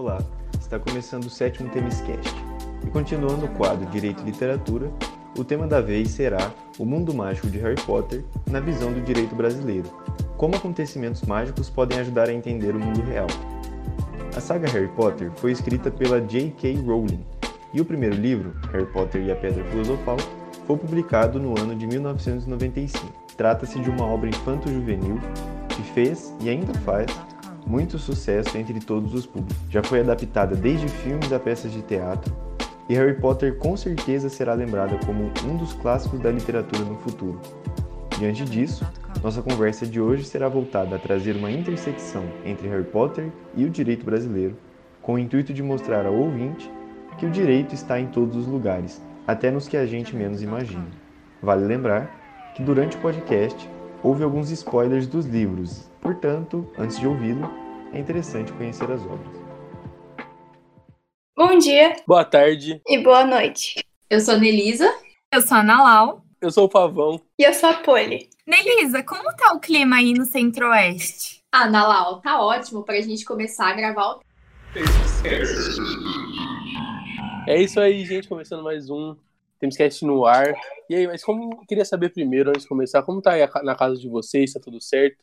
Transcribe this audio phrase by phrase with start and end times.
[0.00, 0.18] Olá,
[0.58, 2.34] está começando o sétimo Temiscast.
[2.82, 4.90] E continuando o quadro Direito e Literatura,
[5.36, 9.34] o tema da vez será o mundo mágico de Harry Potter na visão do direito
[9.34, 9.90] brasileiro.
[10.38, 13.26] Como acontecimentos mágicos podem ajudar a entender o mundo real.
[14.34, 16.76] A saga Harry Potter foi escrita pela J.K.
[16.76, 17.22] Rowling,
[17.74, 20.16] e o primeiro livro, Harry Potter e a Pedra Filosofal,
[20.66, 23.06] foi publicado no ano de 1995.
[23.36, 25.20] Trata-se de uma obra infanto-juvenil
[25.68, 27.06] que fez e ainda faz
[27.70, 29.56] muito sucesso entre todos os públicos.
[29.70, 32.34] Já foi adaptada desde filmes a peças de teatro,
[32.88, 37.40] e Harry Potter com certeza será lembrada como um dos clássicos da literatura no futuro.
[38.18, 38.84] Diante disso,
[39.22, 43.70] nossa conversa de hoje será voltada a trazer uma intersecção entre Harry Potter e o
[43.70, 44.56] direito brasileiro,
[45.00, 46.68] com o intuito de mostrar ao ouvinte
[47.18, 50.88] que o direito está em todos os lugares, até nos que a gente menos imagina.
[51.40, 53.70] Vale lembrar que durante o podcast
[54.02, 57.59] houve alguns spoilers dos livros, portanto, antes de ouvi-lo,
[57.92, 59.40] é interessante conhecer as obras.
[61.36, 61.96] Bom dia.
[62.06, 62.80] Boa tarde.
[62.86, 63.84] E boa noite.
[64.08, 64.88] Eu sou a Nelisa.
[65.32, 66.24] Eu sou a Ana Lau.
[66.40, 67.20] Eu sou o Pavão.
[67.38, 68.28] E eu sou a Poli.
[68.46, 71.42] Nelisa, como tá o clima aí no Centro-Oeste?
[71.52, 74.20] Ah, Ana Lau, tá ótimo pra gente começar a gravar o.
[77.46, 78.28] É isso aí, gente.
[78.28, 79.16] Começando mais um
[79.58, 80.54] Temescast no ar.
[80.88, 83.96] E aí, mas como queria saber primeiro, antes de começar, como tá aí na casa
[83.96, 84.52] de vocês?
[84.52, 85.16] Tá tudo certo?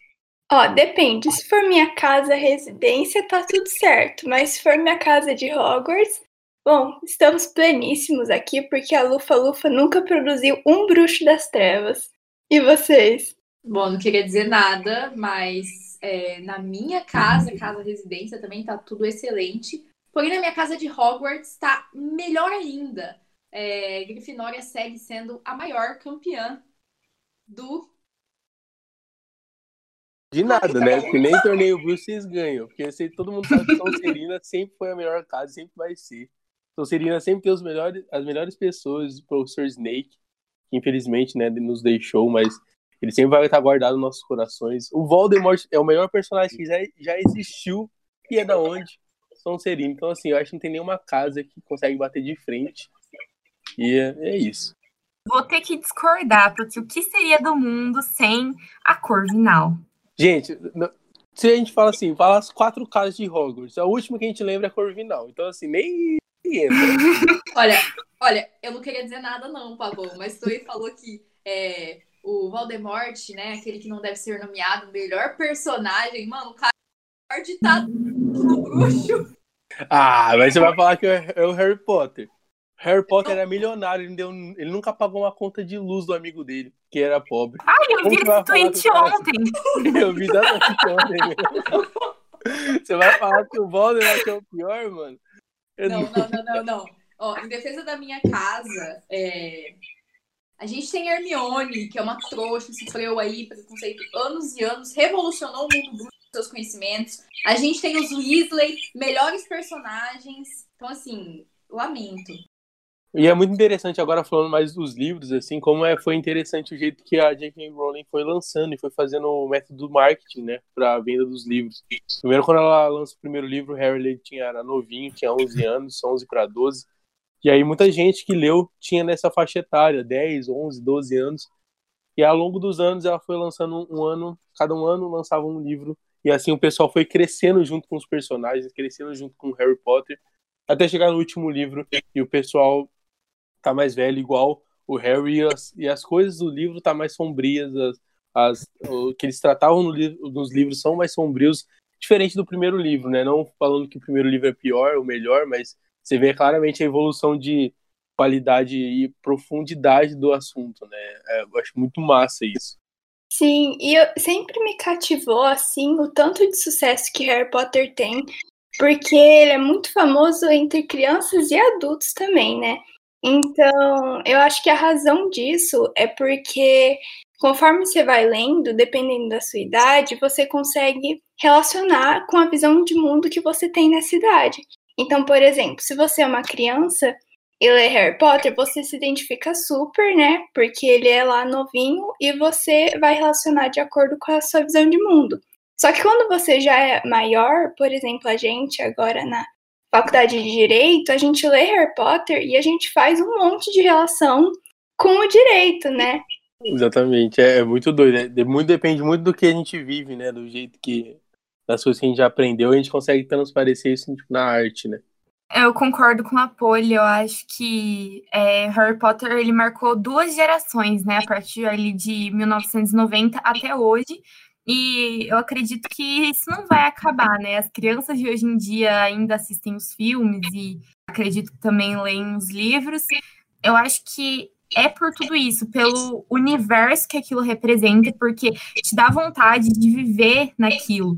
[0.51, 1.31] Ó, depende.
[1.31, 4.27] Se for minha casa residência, tá tudo certo.
[4.27, 6.21] Mas se for minha casa de Hogwarts,
[6.65, 12.09] bom, estamos pleníssimos aqui porque a Lufa Lufa nunca produziu um bruxo das trevas.
[12.49, 13.35] E vocês?
[13.61, 15.67] Bom, não queria dizer nada, mas
[16.01, 19.85] é, na minha casa, casa residência, também tá tudo excelente.
[20.13, 23.19] Porém, na minha casa de Hogwarts tá melhor ainda.
[23.51, 26.63] É, Grifinória segue sendo a maior campeã
[27.45, 27.89] do
[30.33, 31.01] de nada, né?
[31.01, 32.67] Porque nem torneio Bruce vocês ganham.
[32.67, 36.29] Porque sei, todo mundo sabe que Sonserina sempre foi a melhor casa, sempre vai ser.
[36.75, 40.11] Sonserina sempre tem os melhores, as melhores pessoas, o professor Snake,
[40.69, 42.53] que infelizmente né, nos deixou, mas
[43.01, 44.91] ele sempre vai estar guardado nos nossos corações.
[44.91, 47.89] O Voldemort é o melhor personagem que já, já existiu
[48.29, 48.99] e é da onde?
[49.35, 49.91] Sonserina.
[49.91, 52.89] Então, assim, eu acho que não tem nenhuma casa que consegue bater de frente.
[53.77, 54.75] E é, é isso.
[55.27, 59.77] Vou ter que discordar, porque o que seria do mundo sem a Corvinal?
[60.19, 60.57] Gente,
[61.33, 64.27] se a gente fala assim, fala as quatro casas de Hogwarts, a última que a
[64.27, 65.29] gente lembra é Corvinal.
[65.29, 66.17] Então, assim, nem
[67.55, 67.77] olha,
[68.21, 73.17] olha, eu não queria dizer nada não, Pavão, mas tu falou que é, o Voldemort,
[73.35, 76.71] né, aquele que não deve ser nomeado, o melhor personagem, mano, o cara
[77.61, 79.35] tá no bruxo.
[79.89, 82.29] Ah, mas você vai falar que é o Harry Potter.
[82.79, 86.43] Harry Potter era milionário, ele, deu, ele nunca pagou uma conta de luz do amigo
[86.43, 87.59] dele, que era pobre.
[87.65, 89.33] Ai, eu vi esse tweet ontem.
[89.99, 91.19] eu vi exatamente ontem.
[92.83, 95.19] Você vai falar que o Voldemort é o pior, mano?
[95.77, 96.85] não, não, não, não, não.
[97.19, 99.73] Ó, em defesa da minha casa, é...
[100.59, 105.67] a gente tem Hermione, que é uma trouxa, sofreu aí preconceito anos e anos, revolucionou
[105.67, 107.23] o mundo dos seus conhecimentos.
[107.43, 110.47] A gente tem os Weasley, melhores personagens.
[110.75, 112.33] Então, assim, lamento.
[113.19, 116.77] E é muito interessante agora falando mais dos livros, assim, como é, foi interessante o
[116.77, 117.67] jeito que a J.K.
[117.71, 121.83] Rowling foi lançando e foi fazendo o método do marketing, né, para venda dos livros.
[122.21, 126.03] Primeiro, quando ela lança o primeiro livro, Harry ele tinha, era novinho, tinha 11 anos,
[126.03, 126.85] 11 para 12.
[127.43, 131.49] E aí muita gente que leu tinha nessa faixa etária, 10, 11, 12 anos.
[132.15, 135.59] E ao longo dos anos ela foi lançando um ano, cada um ano lançava um
[135.59, 135.97] livro.
[136.23, 140.19] E assim o pessoal foi crescendo junto com os personagens, crescendo junto com Harry Potter,
[140.67, 142.87] até chegar no último livro e o pessoal
[143.69, 147.13] tá mais velho, igual o Harry, e as, e as coisas do livro tá mais
[147.13, 147.99] sombrias, as,
[148.33, 149.93] as o que eles tratavam no
[150.31, 151.67] nos livros são mais sombrios,
[151.99, 153.23] diferente do primeiro livro, né?
[153.23, 156.85] Não falando que o primeiro livro é pior ou melhor, mas você vê claramente a
[156.85, 157.73] evolução de
[158.15, 160.97] qualidade e profundidade do assunto, né?
[161.27, 162.77] É, eu acho muito massa isso.
[163.29, 168.25] Sim, e eu, sempre me cativou assim o tanto de sucesso que Harry Potter tem,
[168.79, 172.79] porque ele é muito famoso entre crianças e adultos também, né?
[173.27, 176.97] Então, eu acho que a razão disso é porque
[177.39, 182.95] conforme você vai lendo, dependendo da sua idade, você consegue relacionar com a visão de
[182.95, 184.61] mundo que você tem nessa idade.
[184.97, 187.13] Então, por exemplo, se você é uma criança
[187.59, 190.45] e lê Harry Potter, você se identifica super, né?
[190.53, 194.89] Porque ele é lá novinho e você vai relacionar de acordo com a sua visão
[194.89, 195.37] de mundo.
[195.77, 199.45] Só que quando você já é maior, por exemplo, a gente agora na
[199.93, 203.81] faculdade de direito, a gente lê Harry Potter e a gente faz um monte de
[203.81, 204.51] relação
[204.97, 206.21] com o direito, né?
[206.63, 208.39] Exatamente, é, é muito doido.
[208.39, 210.31] É, muito, depende muito do que a gente vive, né?
[210.31, 211.17] Do jeito que
[211.67, 214.87] das coisas que a gente já aprendeu, a gente consegue transparecer isso tipo, na arte,
[214.87, 214.99] né?
[215.53, 221.05] Eu concordo com a Polly, eu acho que é, Harry Potter ele marcou duas gerações,
[221.05, 224.21] né, a partir ali de 1990 até hoje,
[224.67, 227.57] e eu acredito que isso não vai acabar, né?
[227.57, 232.35] As crianças de hoje em dia ainda assistem os filmes e acredito que também leem
[232.35, 233.03] os livros.
[233.63, 239.09] Eu acho que é por tudo isso, pelo universo que aquilo representa, porque te dá
[239.09, 241.17] vontade de viver naquilo.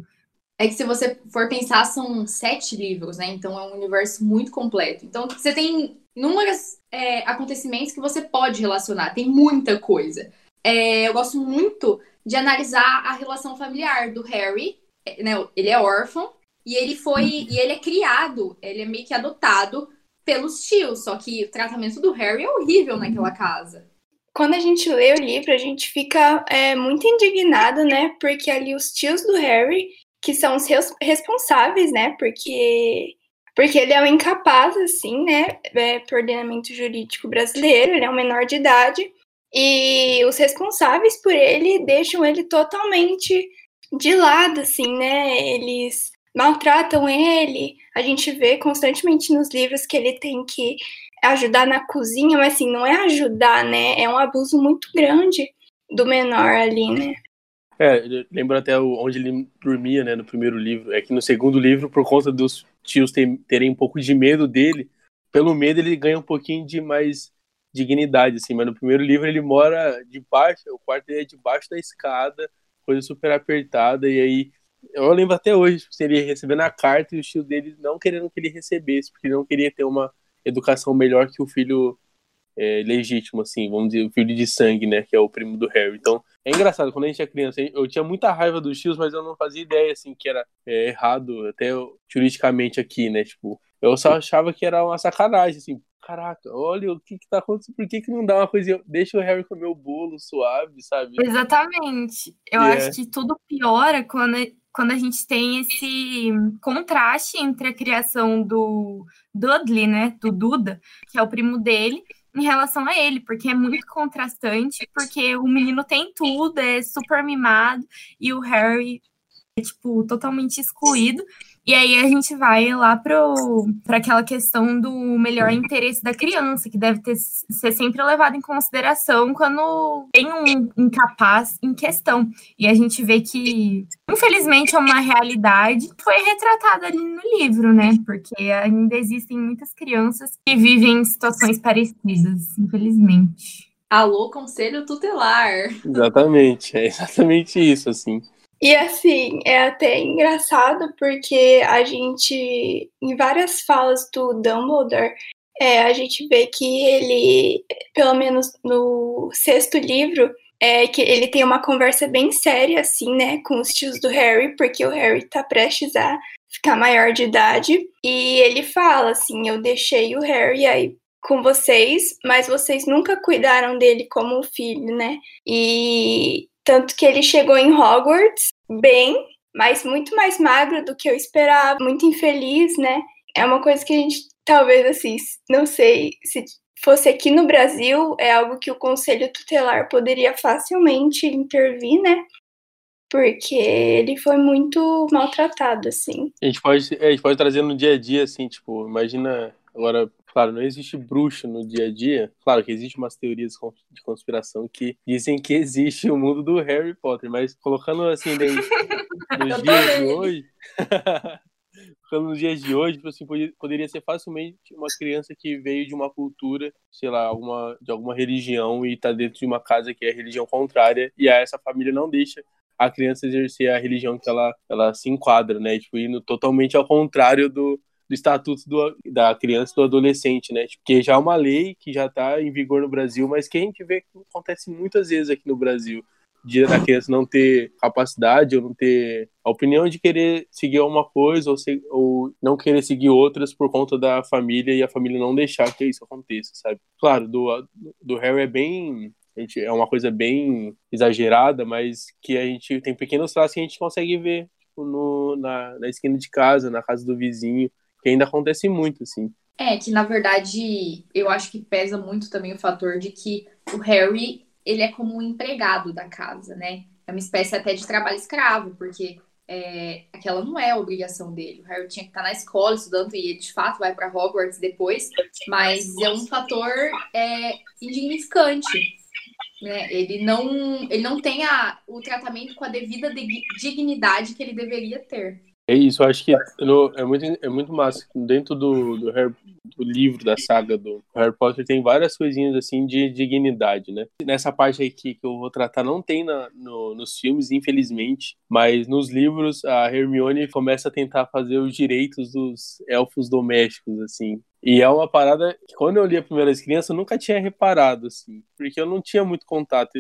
[0.56, 3.34] É que se você for pensar, são sete livros, né?
[3.34, 5.06] Então é um universo muito completo.
[5.06, 10.30] Então você tem inúmeros é, acontecimentos que você pode relacionar, tem muita coisa.
[10.64, 15.32] É, eu gosto muito de analisar a relação familiar do Harry, é, né?
[15.56, 16.32] Ele é órfão
[16.66, 19.90] e ele foi e ele é criado, ele é meio que adotado
[20.24, 23.90] pelos tios, só que o tratamento do Harry é horrível naquela casa.
[24.34, 28.16] Quando a gente lê o livro, a gente fica é, muito indignado, né?
[28.22, 29.90] Porque ali os tios do Harry
[30.22, 30.68] que são os
[31.02, 32.16] responsáveis, né?
[32.20, 33.16] Porque
[33.56, 35.60] porque ele é um incapaz, assim, né?
[35.76, 39.12] É, por ordenamento jurídico brasileiro, ele é um menor de idade.
[39.54, 43.50] E os responsáveis por ele deixam ele totalmente
[43.98, 45.56] de lado, assim, né?
[45.56, 47.76] Eles maltratam ele.
[47.96, 50.78] A gente vê constantemente nos livros que ele tem que
[51.24, 54.00] ajudar na cozinha, mas assim, não é ajudar, né?
[54.00, 55.50] É um abuso muito grande
[55.90, 57.16] do menor ali, né?
[57.80, 60.94] É, lembro até onde ele dormia, né, no primeiro livro.
[60.94, 63.12] É que no segundo livro, por conta dos tios
[63.48, 64.90] terem um pouco de medo dele,
[65.32, 67.32] pelo medo ele ganha um pouquinho de mais
[67.74, 68.54] dignidade, assim.
[68.54, 72.50] Mas no primeiro livro ele mora debaixo, o quarto dele é debaixo da escada,
[72.86, 74.52] coisa super apertada, e aí
[74.94, 78.30] eu lembro até hoje, se ele recebendo a carta e o tio dele não querendo
[78.30, 80.12] que ele recebesse, porque ele não queria ter uma
[80.46, 82.00] educação melhor que o filho
[82.58, 85.68] é, legítimo, assim, vamos dizer, o filho de sangue, né, que é o primo do
[85.68, 85.98] Harry.
[85.98, 89.14] Então, é engraçado, quando a gente é criança, eu tinha muita raiva dos tios, mas
[89.14, 91.70] eu não fazia ideia, assim, que era é, errado, até
[92.12, 97.00] juridicamente aqui, né, tipo, eu só achava que era uma sacanagem, assim, caraca, olha o
[97.00, 99.68] que que tá acontecendo, por que que não dá uma coisinha, deixa o Harry comer
[99.68, 101.16] o bolo suave, sabe?
[101.22, 102.88] Exatamente, eu yeah.
[102.88, 104.36] acho que tudo piora quando,
[104.74, 111.20] quando a gente tem esse contraste entre a criação do Dudley, né, do Duda, que
[111.20, 112.02] é o primo dele,
[112.36, 117.24] em relação a ele, porque é muito contrastante, porque o menino tem tudo, é super
[117.24, 117.86] mimado,
[118.20, 119.00] e o Harry
[119.60, 121.24] é, tipo, totalmente excluído.
[121.70, 126.80] E aí a gente vai lá para aquela questão do melhor interesse da criança, que
[126.80, 132.28] deve ter, ser sempre levado em consideração quando tem um incapaz em questão.
[132.58, 137.92] E a gente vê que, infelizmente, é uma realidade foi retratada ali no livro, né?
[138.04, 143.70] Porque ainda existem muitas crianças que vivem em situações parecidas, infelizmente.
[143.88, 145.70] Alô, conselho tutelar.
[145.86, 148.24] Exatamente, é exatamente isso, assim.
[148.62, 155.14] E assim, é até engraçado porque a gente, em várias falas do Dumbledore,
[155.60, 157.64] é, a gente vê que ele,
[157.94, 163.42] pelo menos no sexto livro, é que ele tem uma conversa bem séria, assim, né,
[163.46, 166.20] com os tios do Harry, porque o Harry tá prestes a
[166.50, 167.80] ficar maior de idade.
[168.04, 173.78] E ele fala assim: Eu deixei o Harry aí com vocês, mas vocês nunca cuidaram
[173.78, 175.18] dele como filho, né?
[175.46, 178.50] E tanto que ele chegou em Hogwarts
[178.80, 179.26] bem,
[179.56, 183.02] mas muito mais magro do que eu esperava, muito infeliz, né?
[183.36, 185.18] É uma coisa que a gente talvez assim,
[185.50, 186.46] não sei se
[186.84, 192.24] fosse aqui no Brasil, é algo que o conselho tutelar poderia facilmente intervir, né?
[193.10, 196.32] Porque ele foi muito maltratado, assim.
[196.40, 200.08] A gente pode, a gente pode trazer no dia a dia, assim, tipo, imagina agora
[200.32, 202.32] Claro, não existe bruxo no dia a dia.
[202.42, 203.54] Claro que existem umas teorias
[203.92, 208.38] de conspiração que dizem que existe o mundo do Harry Potter, mas colocando assim nos
[209.64, 210.46] dias de hoje.
[212.10, 213.26] colocando nos dias de hoje, tipo assim,
[213.58, 218.16] poderia ser facilmente uma criança que veio de uma cultura, sei lá, alguma, de alguma
[218.16, 221.94] religião e está dentro de uma casa que é religião contrária, e a essa família
[221.94, 222.44] não deixa
[222.78, 225.78] a criança exercer a religião que ela, ela se enquadra, né?
[225.80, 230.66] Tipo, indo totalmente ao contrário do, do estatuto do, da criança e do adolescente, né?
[230.78, 233.62] Porque já é uma lei que já está em vigor no Brasil, mas que a
[233.62, 236.04] gente vê que acontece muitas vezes aqui no Brasil.
[236.44, 241.04] De a criança não ter capacidade ou não ter a opinião de querer seguir uma
[241.04, 245.20] coisa ou, se, ou não querer seguir outras por conta da família e a família
[245.20, 246.80] não deixar que isso aconteça, sabe?
[246.98, 247.68] Claro, do,
[248.02, 249.14] do Harry é bem
[249.58, 253.80] é uma coisa bem exagerada, mas que a gente tem pequenos traços que a gente
[253.80, 257.70] consegue ver tipo, no, na, na esquina de casa, na casa do vizinho
[258.02, 259.34] que ainda acontece muito, assim.
[259.58, 263.78] É, que na verdade eu acho que pesa muito também o fator de que o
[263.78, 266.86] Harry, ele é como um empregado da casa, né?
[267.06, 271.62] É uma espécie até de trabalho escravo, porque é, aquela não é a obrigação dele.
[271.62, 274.60] O Harry tinha que estar na escola estudando e ele de fato vai para Hogwarts
[274.60, 275.10] depois,
[275.48, 276.72] mas é um fator
[277.14, 278.68] é, indignificante.
[279.62, 279.92] Né?
[279.92, 283.14] Ele não ele não tem a, o tratamento com a devida
[283.60, 285.42] dignidade que ele deveria ter.
[285.70, 288.04] É isso, eu acho que é muito, é muito massa.
[288.16, 289.32] Dentro do, do, Harry,
[289.78, 294.08] do, livro, da saga do Harry Potter, tem várias coisinhas assim de dignidade, né?
[294.24, 298.36] Nessa parte aí que, que eu vou tratar, não tem na, no, nos filmes, infelizmente,
[298.50, 304.42] mas nos livros a Hermione começa a tentar fazer os direitos dos elfos domésticos, assim.
[304.64, 307.40] E é uma parada que quando eu li a primeira vez criança, eu nunca tinha
[307.40, 310.00] reparado, assim, porque eu não tinha muito contato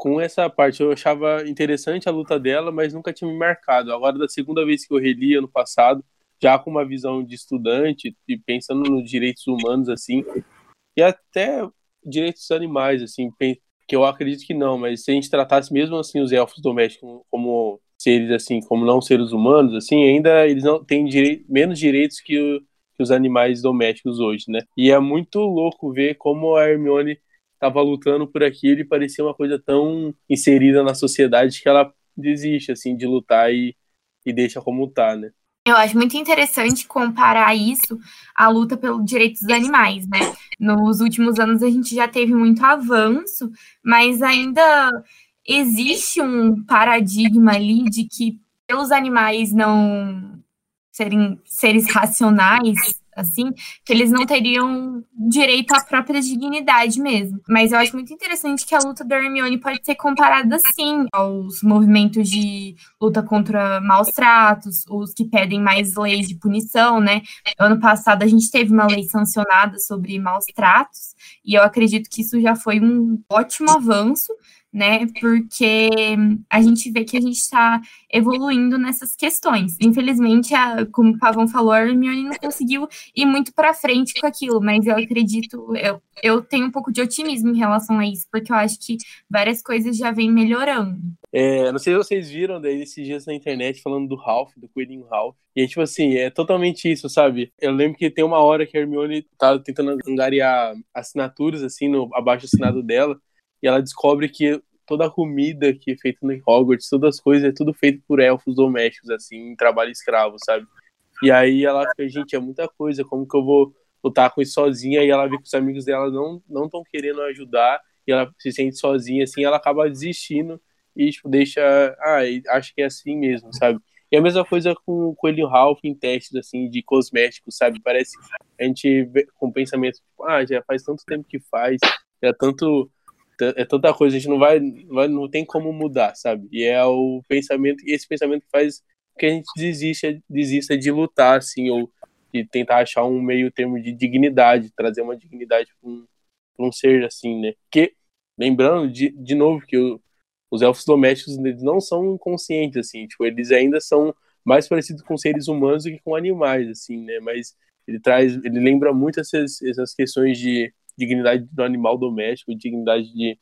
[0.00, 0.82] com essa parte.
[0.82, 3.92] Eu achava interessante a luta dela, mas nunca tinha me marcado.
[3.92, 6.02] Agora, da segunda vez que eu reli ano passado,
[6.42, 10.24] já com uma visão de estudante e pensando nos direitos humanos, assim,
[10.96, 11.68] e até
[12.02, 15.96] direitos dos animais, assim, que eu acredito que não, mas se a gente tratasse mesmo
[15.96, 20.82] assim os elfos domésticos como seres assim, como não seres humanos, assim, ainda eles não
[20.82, 22.62] têm direi menos direitos que,
[22.96, 24.60] que os animais domésticos hoje, né?
[24.74, 27.18] E é muito louco ver como a Hermione
[27.60, 32.72] estava lutando por aquilo e parecia uma coisa tão inserida na sociedade que ela desiste
[32.72, 33.76] assim de lutar e,
[34.24, 35.30] e deixa como tá, né?
[35.66, 37.98] Eu acho muito interessante comparar isso
[38.34, 40.18] à luta pelos direitos dos animais, né?
[40.58, 43.52] Nos últimos anos a gente já teve muito avanço,
[43.84, 45.04] mas ainda
[45.46, 50.40] existe um paradigma ali de que pelos animais não
[50.90, 53.52] serem seres racionais, assim,
[53.84, 57.40] que eles não teriam direito à própria dignidade mesmo.
[57.48, 61.62] Mas eu acho muito interessante que a luta da Hermione pode ser comparada, sim, aos
[61.62, 67.22] movimentos de luta contra maus tratos, os que pedem mais leis de punição, né?
[67.58, 72.22] Ano passado a gente teve uma lei sancionada sobre maus tratos, e eu acredito que
[72.22, 74.32] isso já foi um ótimo avanço,
[74.72, 75.06] né?
[75.20, 75.90] Porque
[76.48, 77.80] a gente vê que a gente está
[78.12, 79.76] evoluindo nessas questões.
[79.80, 84.26] Infelizmente, a, como o Pavão falou, a Hermione não conseguiu ir muito para frente com
[84.26, 88.26] aquilo, mas eu acredito, eu, eu tenho um pouco de otimismo em relação a isso,
[88.30, 88.96] porque eu acho que
[89.28, 90.98] várias coisas já vêm melhorando.
[91.32, 94.68] É, não sei se vocês viram daí esses dias na internet falando do Ralph, do
[94.68, 95.36] coelhinho Ralph.
[95.54, 97.52] E é tipo assim, é totalmente isso, sabe?
[97.60, 102.08] Eu lembro que tem uma hora que a Hermione tá tentando angariar assinaturas, assim, no
[102.14, 103.20] abaixo assinado dela
[103.62, 107.48] e ela descobre que toda a comida que é feita no Hogwarts, todas as coisas,
[107.48, 110.66] é tudo feito por elfos domésticos, assim, em trabalho escravo, sabe?
[111.22, 114.54] E aí ela fica, gente, é muita coisa, como que eu vou lutar com isso
[114.54, 115.04] sozinha?
[115.04, 118.50] E ela vê que os amigos dela não não estão querendo ajudar, e ela se
[118.52, 120.60] sente sozinha, assim, ela acaba desistindo
[120.96, 121.62] e, tipo, deixa,
[122.00, 122.20] ah,
[122.56, 123.78] acho que é assim mesmo, sabe?
[124.10, 127.80] E a mesma coisa com o Coelhinho Ralph em testes, assim, de cosméticos, sabe?
[127.80, 128.16] Parece
[128.58, 131.78] a gente vê com pensamento, tipo, ah, já faz tanto tempo que faz,
[132.22, 132.90] já tanto
[133.56, 136.48] é tanta coisa, a gente não vai, vai, não tem como mudar, sabe?
[136.52, 138.82] E é o pensamento, e esse pensamento faz
[139.18, 141.90] que a gente desista, desista de lutar, assim, ou
[142.32, 146.06] de tentar achar um meio termo de dignidade, trazer uma dignidade para um,
[146.58, 147.54] um ser assim, né?
[147.70, 147.94] Que,
[148.38, 150.00] lembrando, de, de novo, que o,
[150.50, 155.16] os elfos domésticos eles não são conscientes, assim, tipo, eles ainda são mais parecidos com
[155.16, 157.20] seres humanos do que com animais, assim, né?
[157.20, 157.54] Mas
[157.86, 163.38] ele traz, ele lembra muito essas, essas questões de dignidade do animal doméstico, dignidade de,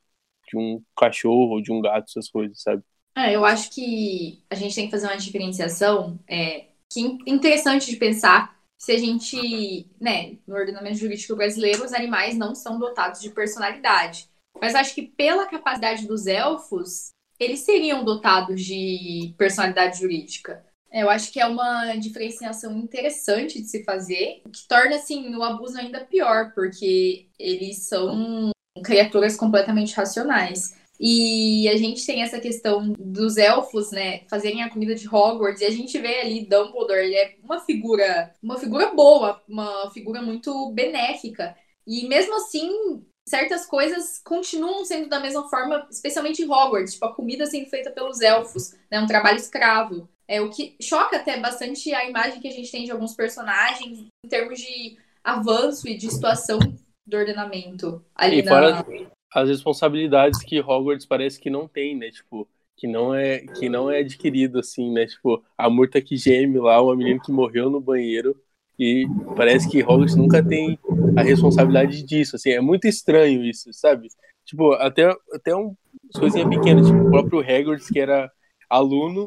[0.49, 2.83] de um cachorro ou de um gato, essas coisas, sabe?
[3.17, 7.91] É, eu acho que a gente tem que fazer uma diferenciação é, que é interessante
[7.91, 13.21] de pensar se a gente, né, no ordenamento jurídico brasileiro, os animais não são dotados
[13.21, 14.29] de personalidade.
[14.61, 17.11] Mas acho que pela capacidade dos elfos,
[17.41, 20.65] eles seriam dotados de personalidade jurídica.
[20.91, 25.43] É, eu acho que é uma diferenciação interessante de se fazer, que torna assim o
[25.43, 28.51] abuso ainda pior, porque eles são
[28.83, 30.77] criaturas completamente racionais.
[31.01, 35.67] E a gente tem essa questão dos elfos, né, fazerem a comida de Hogwarts, e
[35.67, 40.73] a gente vê ali Dumbledore, ele é uma figura, uma figura boa, uma figura muito
[40.73, 41.57] benéfica.
[41.87, 47.15] E mesmo assim, certas coisas continuam sendo da mesma forma, especialmente em Hogwarts, tipo a
[47.15, 50.09] comida sendo feita pelos elfos, né, um trabalho escravo.
[50.29, 54.07] É o que choca até bastante a imagem que a gente tem de alguns personagens
[54.25, 56.59] em termos de avanço e de situação
[57.07, 58.51] do ordenamento ali e na...
[58.51, 58.87] fora
[59.33, 62.11] as responsabilidades que Hogwarts parece que não tem, né?
[62.11, 65.07] Tipo, que não é que não é adquirido assim, né?
[65.07, 68.37] Tipo, a Murta que geme lá, uma menina que morreu no banheiro
[68.79, 69.07] e
[69.37, 70.79] parece que Hogwarts nunca tem
[71.17, 74.09] a responsabilidade disso, assim, é muito estranho isso, sabe?
[74.45, 75.75] Tipo, até até um
[76.15, 78.31] coisinha pequena, tipo, o próprio Hagrid que era
[78.71, 79.27] aluno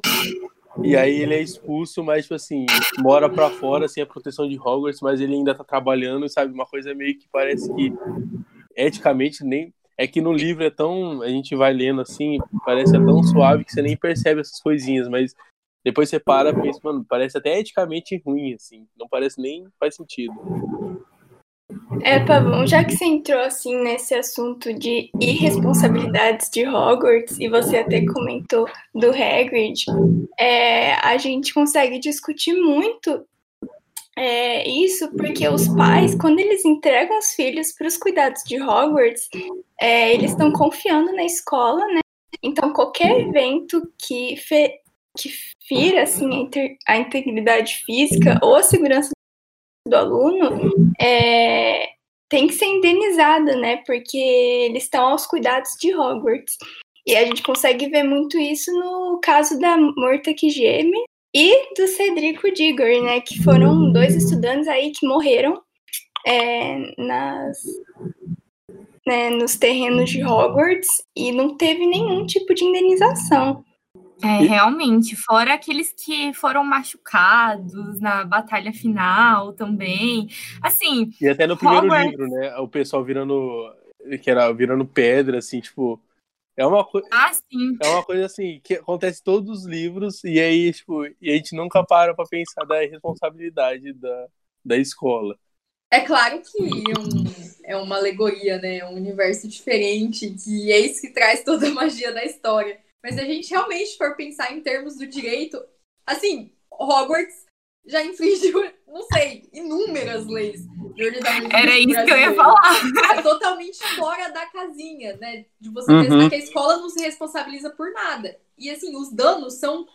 [0.79, 2.65] e aí ele é expulso, mas, tipo assim,
[2.99, 6.53] mora pra fora sem a proteção de Hogwarts, mas ele ainda tá trabalhando, sabe?
[6.53, 7.93] Uma coisa meio que parece que
[8.75, 9.73] eticamente nem.
[9.97, 11.21] É que no livro é tão.
[11.21, 15.35] A gente vai lendo assim, parece tão suave que você nem percebe essas coisinhas, mas
[15.83, 18.87] depois você para e pensa, mano, parece até eticamente ruim, assim.
[18.97, 20.33] Não parece nem faz sentido.
[22.03, 27.77] É, Pavão, já que você entrou assim nesse assunto de irresponsabilidades de Hogwarts e você
[27.77, 29.85] até comentou do Hagrid,
[30.39, 33.25] é, a gente consegue discutir muito
[34.17, 39.29] é, isso porque os pais, quando eles entregam os filhos para os cuidados de Hogwarts,
[39.79, 42.01] é, eles estão confiando na escola, né?
[42.43, 44.79] Então qualquer evento que, fe,
[45.17, 45.29] que
[45.67, 46.49] fira assim,
[46.87, 49.11] a, a integridade física ou a segurança
[49.87, 51.89] do aluno é,
[52.29, 53.77] tem que ser indenizada, né?
[53.85, 56.57] Porque eles estão aos cuidados de Hogwarts.
[57.05, 61.03] E a gente consegue ver muito isso no caso da Morta que geme
[61.35, 63.21] e do Cedrico Diggory, né?
[63.21, 65.61] Que foram dois estudantes aí que morreram
[66.25, 67.57] é, nas,
[69.05, 73.63] né, nos terrenos de Hogwarts e não teve nenhum tipo de indenização.
[74.23, 80.29] É, realmente, fora aqueles que foram machucados na batalha final também.
[80.61, 81.11] Assim.
[81.19, 82.11] E até no primeiro Hogwarts...
[82.11, 82.55] livro, né?
[82.57, 83.73] O pessoal virando.
[84.21, 85.99] Que era virando pedra, assim, tipo.
[86.55, 87.07] É uma coisa.
[87.11, 87.77] Ah, sim.
[87.81, 91.35] É uma coisa assim, que acontece em todos os livros, e aí, tipo, e a
[91.35, 94.27] gente nunca para pra pensar da responsabilidade da,
[94.63, 95.35] da escola.
[95.89, 97.23] É claro que um,
[97.65, 98.77] é uma alegoria, né?
[98.77, 102.79] É um universo diferente, que é isso que traz toda a magia da história.
[103.03, 105.61] Mas se a gente realmente for pensar em termos do direito,
[106.05, 107.45] assim, Hogwarts
[107.85, 110.61] já infringiu, não sei, inúmeras leis
[111.51, 112.81] Era isso que eu ia falar.
[113.17, 115.45] É totalmente fora da casinha, né?
[115.59, 116.03] De você uhum.
[116.03, 118.37] pensar que a escola não se responsabiliza por nada.
[118.57, 119.87] E assim, os danos são,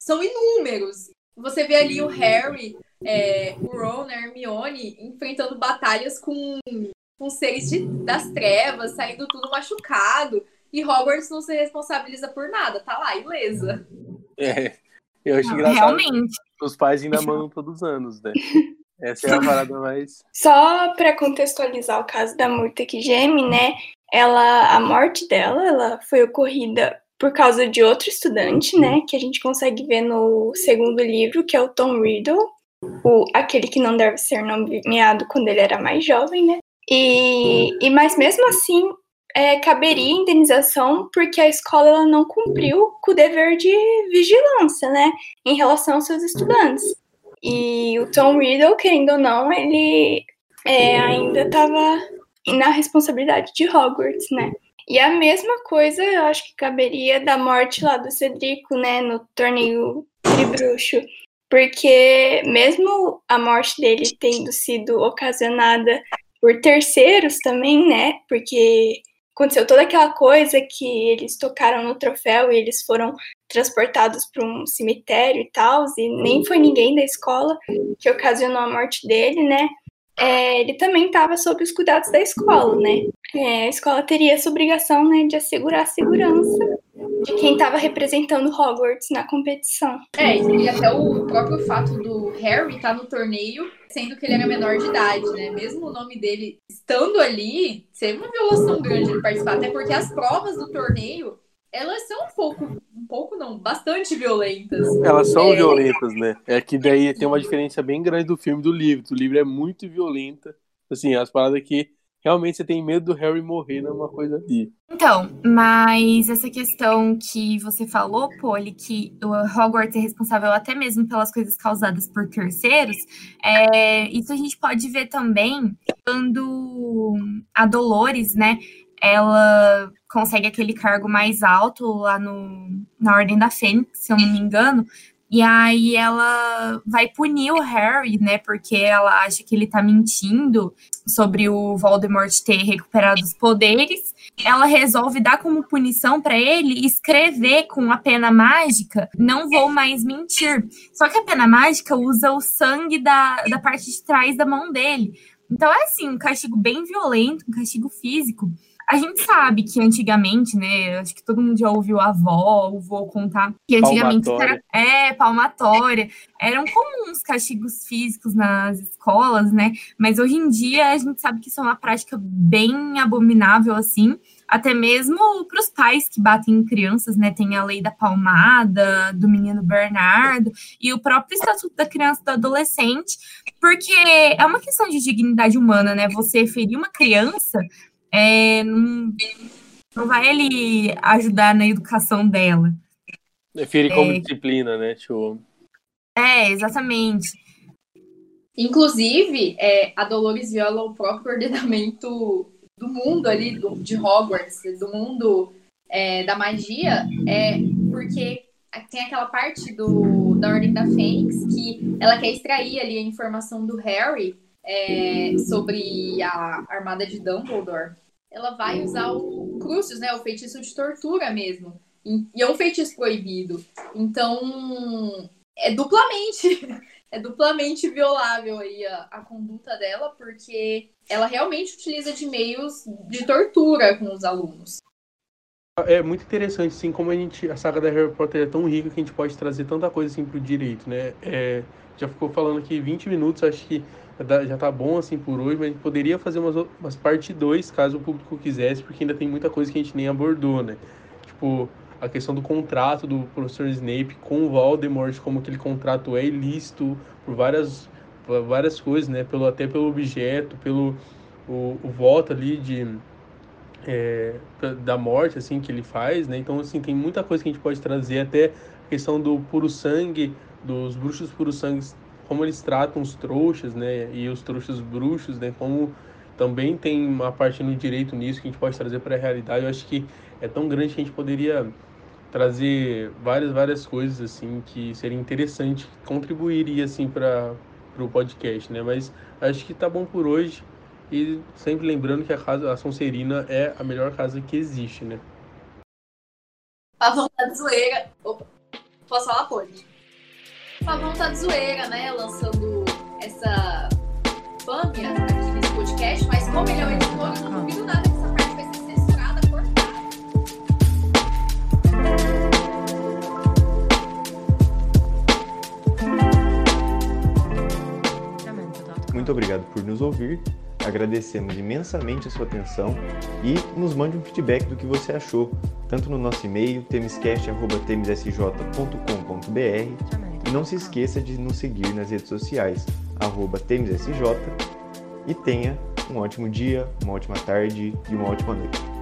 [0.00, 1.10] são inúmeros.
[1.36, 6.58] Você vê ali o Harry, é, o Ron, a Hermione enfrentando batalhas com,
[7.18, 10.44] com seres de, das trevas, saindo tudo machucado.
[10.74, 13.86] E Hogwarts não se responsabiliza por nada, tá lá, ilesa.
[14.36, 14.74] É,
[15.24, 15.96] eu acho não, engraçado.
[15.96, 16.36] Realmente.
[16.60, 18.32] Os pais ainda mandam todos os anos, né?
[19.00, 20.24] Essa é a parada mais.
[20.32, 23.74] Só para contextualizar o caso da Murta que geme, né?
[24.12, 29.00] Ela, a morte dela, ela foi ocorrida por causa de outro estudante, né?
[29.08, 32.50] Que a gente consegue ver no segundo livro, que é o Tom Riddle,
[33.04, 36.58] o, aquele que não deve ser nomeado quando ele era mais jovem, né?
[36.90, 38.90] E, e mas mesmo assim,
[39.34, 43.74] é, caberia indenização porque a escola ela não cumpriu com o dever de
[44.10, 45.12] vigilância, né,
[45.44, 46.84] em relação aos seus estudantes.
[47.42, 50.24] E o Tom Riddle, querendo ou não, ele
[50.64, 52.00] é, ainda estava
[52.46, 54.52] na responsabilidade de Hogwarts, né?
[54.88, 59.20] E a mesma coisa, eu acho que caberia da morte lá do Cedrico, né, no
[59.34, 61.02] torneio de bruxo.
[61.50, 66.02] Porque mesmo a morte dele tendo sido ocasionada
[66.40, 68.14] por terceiros também, né?
[68.28, 69.02] Porque
[69.34, 73.14] aconteceu toda aquela coisa que eles tocaram no troféu e eles foram
[73.48, 77.58] transportados para um cemitério e tal, e nem foi ninguém da escola
[77.98, 79.68] que ocasionou a morte dele, né?
[80.16, 83.02] É, ele também estava sob os cuidados da escola, né?
[83.34, 86.78] É, a escola teria essa obrigação, né, de assegurar a segurança
[87.24, 89.98] de quem estava representando Hogwarts na competição.
[90.16, 94.34] É, e até o próprio fato do Harry estar tá no torneio, sendo que ele
[94.34, 95.50] era menor de idade, né?
[95.50, 100.12] Mesmo o nome dele estando ali, seria uma violação grande ele participar, até porque as
[100.12, 101.38] provas do torneio
[101.72, 104.86] elas são um pouco, um pouco não, bastante violentas.
[105.02, 105.56] Elas são é.
[105.56, 106.36] violentas, né?
[106.46, 109.04] É que daí tem uma diferença bem grande do filme e do livro.
[109.10, 110.54] O livro é muito violenta.
[110.88, 111.90] Assim, as paradas que
[112.24, 114.72] realmente você tem medo do Harry morrer numa coisa ali.
[114.90, 121.06] Então, mas essa questão que você falou, Polly, que o Hogwarts é responsável até mesmo
[121.06, 122.96] pelas coisas causadas por terceiros,
[123.44, 127.14] é, isso a gente pode ver também quando
[127.54, 128.58] a Dolores, né,
[129.02, 134.32] ela consegue aquele cargo mais alto lá no, na Ordem da Fênix, se eu não
[134.32, 134.86] me engano,
[135.30, 138.38] e aí ela vai punir o Harry, né?
[138.38, 140.72] Porque ela acha que ele tá mentindo
[141.06, 144.14] sobre o Voldemort ter recuperado os poderes.
[144.44, 150.04] Ela resolve dar como punição para ele escrever com a pena mágica: Não vou mais
[150.04, 150.66] mentir.
[150.92, 154.70] Só que a pena mágica usa o sangue da, da parte de trás da mão
[154.70, 155.14] dele.
[155.50, 158.50] Então é assim, um castigo bem violento, um castigo físico.
[158.88, 160.98] A gente sabe que antigamente, né?
[160.98, 165.12] Acho que todo mundo já ouviu a avó, o vô contar que antigamente era, é
[165.12, 166.08] palmatória.
[166.40, 169.72] Eram comuns castigos físicos nas escolas, né?
[169.98, 174.18] Mas hoje em dia a gente sabe que isso é uma prática bem abominável, assim
[174.48, 177.32] até mesmo para os pais que batem em crianças, né?
[177.32, 182.24] Tem a lei da palmada, do menino Bernardo, e o próprio Estatuto da Criança e
[182.24, 183.18] do Adolescente,
[183.60, 186.08] porque é uma questão de dignidade humana, né?
[186.08, 187.58] Você ferir uma criança
[188.14, 189.12] é, não,
[189.94, 192.72] não vai ele ajudar na educação dela.
[193.54, 194.18] Define como é...
[194.20, 194.96] disciplina, né?
[194.96, 195.38] Show.
[196.16, 197.28] É, exatamente.
[198.56, 204.88] Inclusive, é, a Dolores viola o próprio ordenamento do mundo ali, do, de Hogwarts, do
[204.92, 205.52] mundo
[205.88, 207.58] é, da magia, é
[207.90, 208.44] porque
[208.90, 213.66] tem aquela parte do, da Ordem da Fênix que ela quer extrair ali a informação
[213.66, 217.92] do Harry é, sobre a armada de Dumbledore.
[218.34, 221.80] Ela vai usar o Crucius, né, o feitiço de tortura mesmo.
[222.04, 223.64] E é um feitiço proibido.
[223.94, 226.68] Então, é duplamente
[227.14, 233.24] é duplamente violável aí a, a conduta dela, porque ela realmente utiliza de meios de
[233.24, 234.78] tortura com os alunos.
[235.86, 238.90] É muito interessante, assim, como a gente, a saga da Harry Potter é tão rica
[238.90, 241.14] que a gente pode trazer tanta coisa assim pro direito, né?
[241.22, 241.62] É,
[241.96, 243.84] já ficou falando aqui 20 minutos, acho que
[244.46, 247.70] já tá bom assim por hoje, mas a gente poderia fazer umas, umas parte 2,
[247.70, 250.76] caso o público quisesse, porque ainda tem muita coisa que a gente nem abordou, né?
[251.26, 251.68] Tipo,
[252.00, 256.96] a questão do contrato do professor Snape com o Voldemort, como aquele contrato é ilícito
[257.24, 257.88] por várias,
[258.26, 259.24] por várias coisas, né?
[259.24, 260.94] Pelo, até pelo objeto, pelo
[261.48, 262.86] o, o voto ali de,
[263.86, 264.34] é,
[264.82, 266.36] da morte, assim, que ele faz, né?
[266.36, 268.46] Então, assim, tem muita coisa que a gente pode trazer, até
[268.86, 271.86] a questão do puro sangue, dos bruxos puro sangue,
[272.26, 274.10] como eles tratam os trouxas, né?
[274.12, 275.54] E os trouxas bruxos, né?
[275.58, 275.94] Como
[276.36, 279.64] também tem uma parte no direito nisso que a gente pode trazer para a realidade.
[279.64, 280.04] Eu acho que
[280.40, 281.72] é tão grande que a gente poderia
[282.32, 287.54] trazer várias, várias coisas assim que seria interessante, contribuiria assim para
[287.96, 288.82] o podcast, né?
[288.82, 290.64] Mas acho que tá bom por hoje
[291.12, 295.20] e sempre lembrando que a casa a Sonserina é a melhor casa que existe, né?
[296.98, 298.10] A vontade zoeira.
[298.24, 298.46] Opa,
[299.06, 299.93] posso falar, pode?
[300.86, 302.12] A vontade zoeira, né?
[302.12, 302.84] Lançando
[303.20, 303.88] essa
[304.64, 308.14] fâmia aqui nesse podcast, mas como ele é o editor, eu não duvido nada
[319.24, 320.38] Muito obrigado por nos ouvir.
[320.84, 322.94] Agradecemos imensamente a sua atenção
[323.42, 325.50] e nos mande um feedback do que você achou,
[325.88, 332.86] tanto no nosso e-mail temescast.temssj.com.br e não se esqueça de nos seguir nas redes sociais,
[333.18, 334.08] arroba temessj
[335.26, 335.76] e tenha
[336.08, 338.93] um ótimo dia, uma ótima tarde e uma ótima noite.